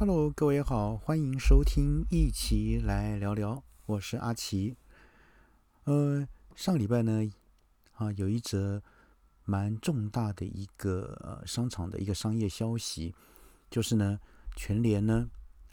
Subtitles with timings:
[0.00, 4.76] Hello，各位好，欢迎收听一起来聊聊，我是阿奇。
[5.86, 6.24] 呃，
[6.54, 7.28] 上礼拜呢，
[7.94, 8.80] 啊，有一则
[9.44, 13.12] 蛮重大的一个商场的一个商业消息，
[13.68, 14.20] 就是呢，
[14.54, 15.28] 全联呢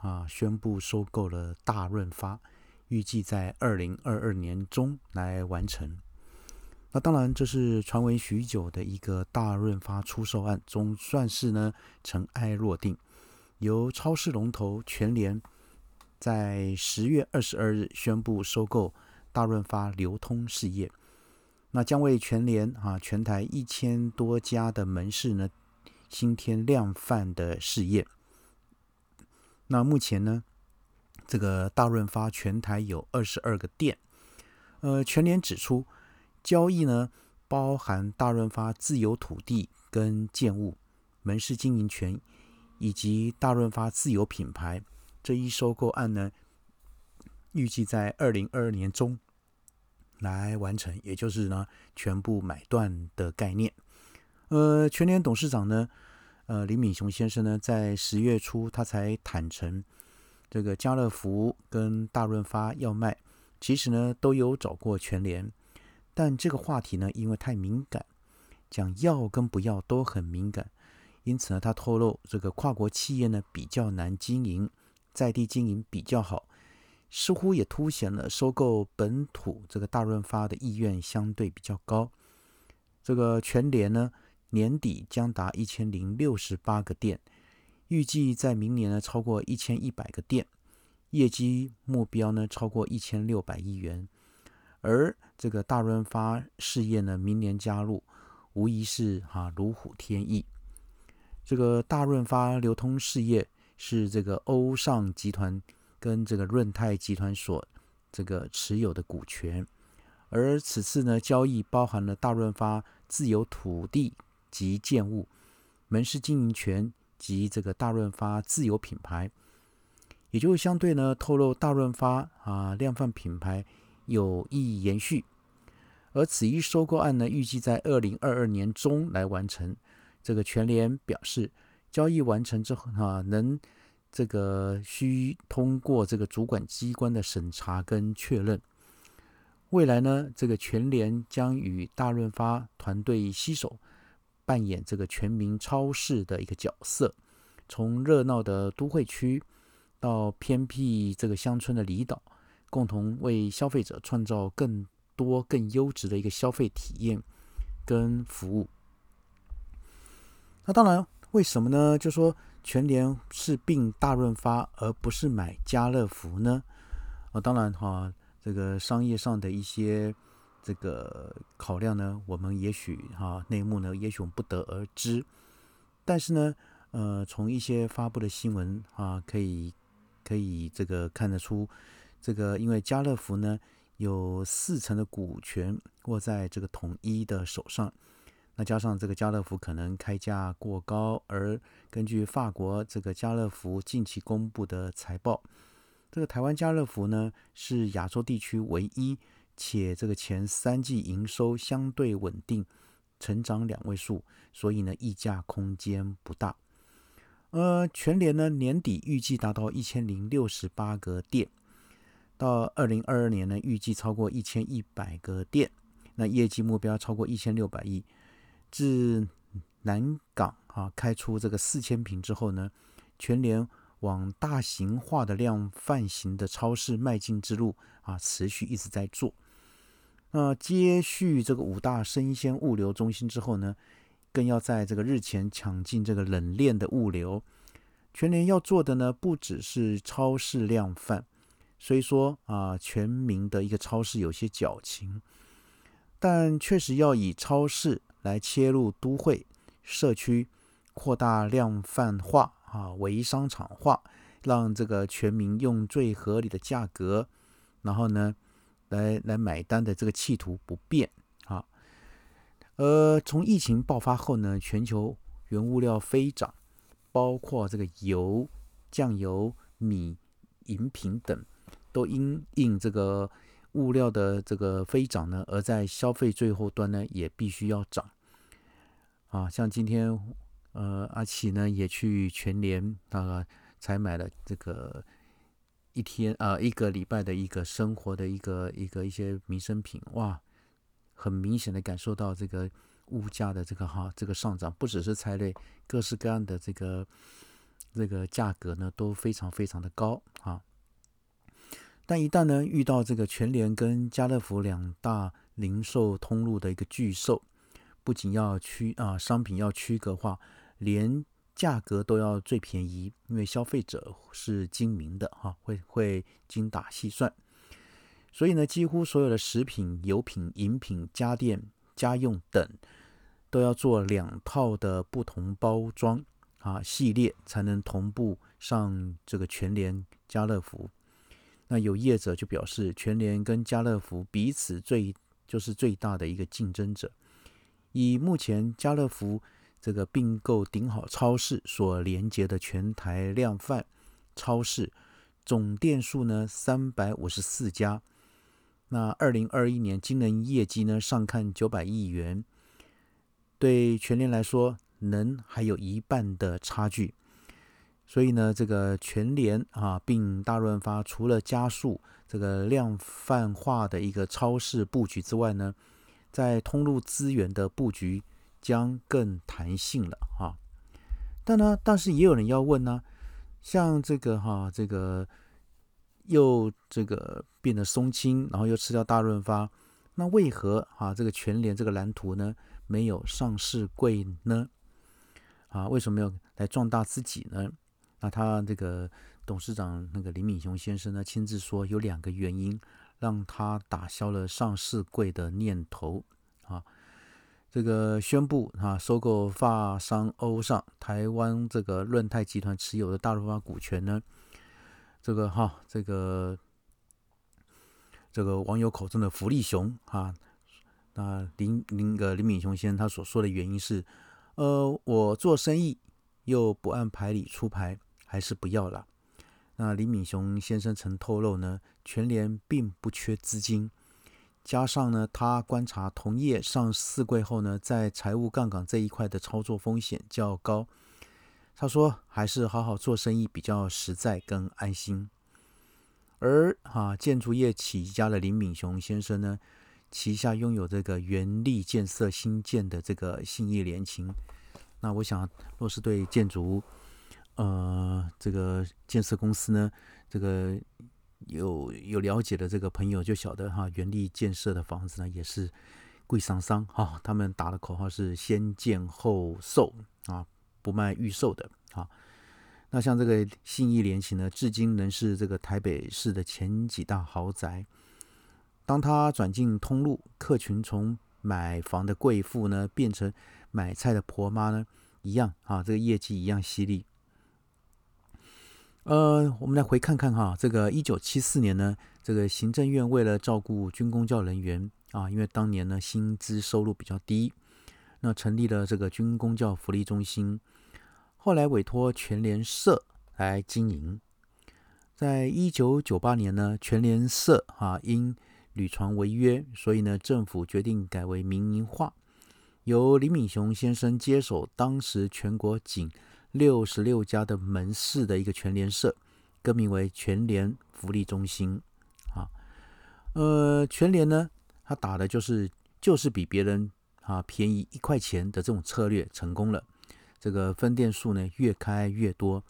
[0.00, 2.38] 啊宣布收购了大润发，
[2.88, 5.96] 预计在二零二二年中来完成。
[6.92, 11.72] 那当然，这是传闻许久的一个大润发出售案，总算是呢
[12.04, 12.94] 尘埃落定。
[13.60, 15.40] 由超市龙头全联
[16.18, 18.94] 在十月二十二日宣布收购
[19.32, 20.90] 大润发流通事业，
[21.72, 25.50] 那将为全联啊全台一千多家的门市呢
[26.08, 28.06] 新添量贩的事业。
[29.66, 30.42] 那目前呢，
[31.26, 33.98] 这个大润发全台有二十二个店，
[34.80, 35.86] 呃，全联指出，
[36.42, 37.10] 交易呢
[37.46, 40.78] 包含大润发自有土地跟建物
[41.22, 42.18] 门市经营权。
[42.80, 44.82] 以及大润发自有品牌
[45.22, 46.30] 这一收购案呢，
[47.52, 49.18] 预计在二零二二年中
[50.18, 53.70] 来完成，也就是呢全部买断的概念。
[54.48, 55.90] 呃，全联董事长呢，
[56.46, 59.84] 呃李敏雄先生呢，在十月初他才坦诚，
[60.48, 63.18] 这个家乐福跟大润发要卖，
[63.60, 65.52] 其实呢都有找过全联，
[66.14, 68.06] 但这个话题呢因为太敏感，
[68.70, 70.70] 讲要跟不要都很敏感。
[71.30, 74.68] 因此呢，他透露这个跨国企业呢比较难经营，
[75.14, 76.48] 在地经营比较好，
[77.08, 82.10] 似乎也凸显了收购本土这个大润发的意愿相对比较高。
[83.00, 84.10] 这个全联呢
[84.48, 87.20] 年底将达一千零六十八个店，
[87.86, 90.44] 预计在明年呢超过一千一百个店，
[91.10, 94.08] 业绩目标呢超过一千六百亿元。
[94.80, 98.02] 而这个大润发事业呢明年加入，
[98.54, 100.44] 无疑是哈如虎添翼。
[101.50, 103.44] 这个大润发流通事业
[103.76, 105.60] 是这个欧尚集团
[105.98, 107.66] 跟这个润泰集团所
[108.12, 109.66] 这个持有的股权，
[110.28, 114.14] 而此次呢交易包含了大润发自有土地
[114.48, 115.26] 及建物、
[115.88, 119.28] 门市经营权及这个大润发自有品牌，
[120.30, 123.64] 也就相对呢透露大润发啊量贩品牌
[124.06, 125.24] 有意延续，
[126.12, 129.74] 而此一收购案呢预计在二零二二年中来完成。
[130.22, 131.50] 这个全联表示，
[131.90, 133.58] 交易完成之后啊，能
[134.12, 138.60] 这个需通过这个主管机关的审查跟确认。
[139.70, 143.78] 未来呢，这个全联将与大润发团队携手，
[144.44, 147.14] 扮演这个全民超市的一个角色，
[147.68, 149.40] 从热闹的都会区
[150.00, 152.20] 到偏僻这个乡村的离岛，
[152.68, 157.22] 共同为消费者创造更多更优质的一个消费体验
[157.84, 158.68] 跟服务。
[160.70, 161.98] 那当然，为什么呢？
[161.98, 162.32] 就说
[162.62, 166.62] 全联是并大润发，而不是买家乐福呢？
[167.32, 170.14] 啊，当然哈，这个商业上的一些
[170.62, 175.26] 这个考量呢，我们也许哈内幕呢，也许我们不得而知。
[176.04, 176.54] 但是呢，
[176.92, 179.74] 呃，从一些发布的新闻啊，可以
[180.22, 181.68] 可以这个看得出，
[182.22, 183.58] 这个因为家乐福呢
[183.96, 187.92] 有四成的股权握在这个统一的手上。
[188.60, 191.58] 那加上这个家乐福可能开价过高，而
[191.88, 195.42] 根据法国这个家乐福近期公布的财报，
[196.12, 199.16] 这个台湾家乐福呢是亚洲地区唯一
[199.56, 202.62] 且这个前三季营收相对稳定，
[203.18, 204.22] 成长两位数，
[204.52, 206.54] 所以呢溢价空间不大。
[207.52, 211.48] 呃，全联呢年底预计达到一千零六十八个店，
[212.36, 215.70] 到二零二二年呢预计超过一千一百个店，
[216.16, 218.04] 那业绩目标超过一千六百亿。
[218.70, 219.28] 自
[219.82, 222.70] 南港啊开出这个四千平之后呢，
[223.18, 223.66] 全联
[224.00, 229.34] 往大型化的量贩型的超市迈进之路啊，持续一直在做。
[230.32, 233.74] 那接续这个五大生鲜物流中心之后呢，
[234.32, 237.42] 更要在这个日前抢进这个冷链的物流。
[238.12, 241.24] 全联要做的呢，不只是超市量贩，
[241.78, 245.22] 虽说啊，全民的一个超市有些矫情，
[246.18, 248.02] 但确实要以超市。
[248.22, 249.46] 来切入都会
[249.82, 250.48] 社区，
[250.94, 254.02] 扩大量贩化啊，为商场化，
[254.42, 257.28] 让这个全民用最合理的价格，
[257.82, 258.34] 然后呢，
[258.88, 261.10] 来来买单的这个企图不变
[261.46, 261.64] 啊。
[262.76, 265.16] 呃，从疫情爆发后呢，全球
[265.48, 266.54] 原物料飞涨，
[267.12, 268.48] 包括这个油、
[268.90, 270.16] 酱油、米、
[270.66, 271.44] 饮品等，
[271.92, 273.30] 都因应这个。
[273.72, 278.10] 物料的这个飞涨呢，而在消费最后端呢，也必须要涨
[279.28, 279.48] 啊。
[279.48, 280.18] 像今天，
[280.72, 283.46] 呃，阿奇呢也去全联啊
[283.78, 285.04] 才买了这个
[285.92, 290.40] 一天呃一个礼拜的一个生活的一个一个一些民生品，哇，
[291.14, 292.70] 很明显的感受到这个
[293.06, 295.54] 物价的这个哈这个上涨，不只是菜类，
[295.86, 297.06] 各式各样的这个
[297.94, 300.60] 这个价格呢都非常非常的高啊。
[302.10, 307.40] 但一旦呢遇到这个全联跟家乐福两大零售通路的一个巨兽，
[308.02, 310.40] 不仅要区啊商品要区隔化，
[310.78, 311.24] 连
[311.54, 317.32] 价格都要最便宜，因为消费者是精明的哈，会会精打细算。
[318.32, 321.62] 所以呢，几乎所有的食品、油品、饮品、家电、
[321.94, 322.68] 家用等，
[323.50, 326.24] 都要做两套的不同包装
[326.58, 330.90] 啊系列，才能同步上这个全联、家乐福。
[331.72, 335.14] 那有业者就表示，全联跟家乐福彼此最
[335.46, 337.12] 就是最大的一个竞争者。
[337.92, 339.40] 以目前家乐福
[339.80, 343.86] 这个并购顶好超市所连接的全台量贩
[344.34, 344.92] 超市
[345.44, 348.02] 总店数呢，三百五十四家。
[348.88, 352.44] 那二零二一年经营业绩呢，上看九百亿元，
[353.60, 357.14] 对全联来说，能还有一半的差距。
[358.12, 365.72] 所以呢，这个全联啊，并大润发除了加速这个量贩化的一个超市布局之外呢，
[366.32, 368.20] 在通路资源的布局
[368.60, 370.56] 将更弹性了哈。
[371.44, 373.00] 但呢，但是也有人要问呢，
[373.62, 375.28] 像这个哈，这个
[376.24, 379.70] 又这个变得松轻，然后又吃掉大润发，
[380.16, 382.56] 那为何啊这个全联这个蓝图呢
[382.88, 384.68] 没有上市贵呢？
[385.68, 387.70] 啊，为什么要来壮大自己呢？
[388.20, 389.10] 那他这个
[389.44, 392.80] 董事长那个林敏雄先生呢，亲自说有两个原因
[393.18, 396.24] 让他打消了上市柜的念头
[396.62, 396.84] 啊。
[397.70, 404.20] 这个宣布啊，收购发商欧尚台湾这个润泰集团持有的大润发股权呢，
[405.22, 406.58] 这个哈，这个
[408.32, 410.34] 这个网友口中的福利熊啊，
[411.14, 414.04] 那林林个林敏雄先生他所说的原因是，
[414.56, 415.96] 呃，我做生意
[416.44, 417.96] 又不按牌理出牌。
[418.30, 419.04] 还是不要了。
[419.74, 423.90] 那李敏雄先生曾透露呢，全联并不缺资金，
[424.62, 430.86] 加上呢，他观察同业上市柜后呢，在财务杠杆这一块的操作风险较高。
[431.74, 435.28] 他说，还是好好做生意比较实在跟安心。
[436.38, 439.58] 而哈建筑业起家的林敏雄先生呢，
[440.12, 444.32] 旗下拥有这个原力建设新建的这个信义联勤。
[445.00, 445.48] 那我想，
[445.78, 446.80] 若是对建筑，
[447.56, 449.90] 呃，这个建设公司呢，
[450.28, 450.80] 这个
[451.46, 455.70] 有有了解的这个朋友就晓得哈，原力建设的房子呢也是
[456.26, 459.94] 贵桑桑哈，他们打的口号是先建后售
[460.26, 460.46] 啊，
[460.80, 462.08] 不卖预售的啊。
[462.90, 467.86] 那像这个信义联勤呢，至今仍是这个台北市的前几大豪宅。
[468.84, 473.32] 当他转进通路，客群从买房的贵妇呢，变成
[473.70, 474.84] 买菜的婆妈呢，
[475.22, 477.06] 一样啊，这个业绩一样犀利。
[479.04, 487.50] 呃，我们来回看看哈，这个一九七四年呢，这个行政院为了照顾军公教人员啊，因为当年呢薪资收入比较低，
[488.20, 490.60] 那成立了这个军公教福利中心，
[491.38, 493.02] 后来委托全联社
[493.38, 494.20] 来经营。
[495.16, 498.36] 在一九九八年呢，全联社啊因
[498.74, 502.12] 屡传违约，所以呢政府决定改为民营化，
[502.84, 506.10] 由李敏雄先生接手，当时全国仅。
[506.52, 509.14] 六十六家的门市的一个全联社，
[509.62, 511.80] 更名为全联福利中心
[512.34, 512.50] 啊。
[513.34, 514.50] 呃，全联呢，
[514.82, 516.90] 他打的就是就是比别人
[517.22, 519.84] 啊便宜一块钱的这种策略成功了。
[520.40, 522.64] 这个分店数呢越开越多，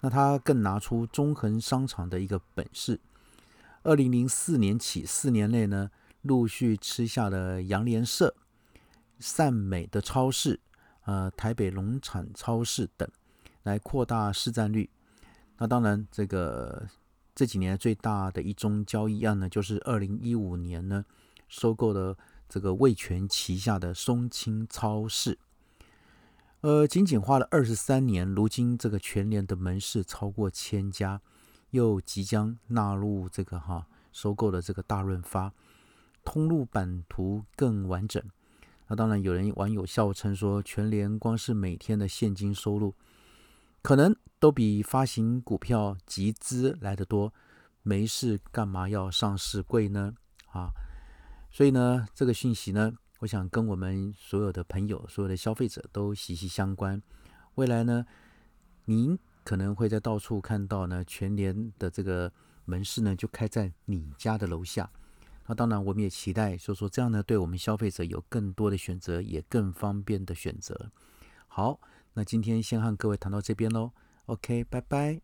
[0.00, 3.00] 那他更拿出中恒商场的一个本事。
[3.84, 5.90] 二零零四年起，四年内呢，
[6.22, 8.34] 陆续吃下了阳联社、
[9.18, 10.60] 善美的超市。
[11.04, 13.08] 呃，台北农产超市等，
[13.62, 14.88] 来扩大市占率。
[15.58, 16.88] 那当然，这个
[17.34, 21.04] 这几年最大的一宗交易案呢，就是二零一五年呢，
[21.46, 22.16] 收购了
[22.48, 25.38] 这个味全旗下的松青超市。
[26.62, 31.20] 呃，仅仅花了二十三年，如今这个全联的门市超过千家，
[31.70, 35.52] 又即将纳入这个哈收购的这个大润发，
[36.24, 38.22] 通路版图更完整。
[38.86, 42.94] 那当然，有人网友笑称说，全联光是每天的现金收入，
[43.82, 47.32] 可能都比发行股票集资来得多。
[47.82, 50.14] 没事干嘛要上市贵呢？
[50.52, 50.70] 啊，
[51.50, 57.02] 所以呢，这个讯息呢，我想跟我们所有的朋友、所有的消费者都息息相关。
[57.56, 58.04] 未来呢，
[58.84, 62.32] 您可能会在到处看到呢，全联的这个
[62.64, 64.90] 门市呢就开在你家的楼下。
[65.46, 70.90] 那当然，我们也期待，所以说这样呢，对我们消费者有更多的选择，也更方便的选择。
[71.48, 71.80] 好，
[72.14, 73.92] 那今天先和各位谈到这边喽。
[74.26, 75.23] OK，拜拜。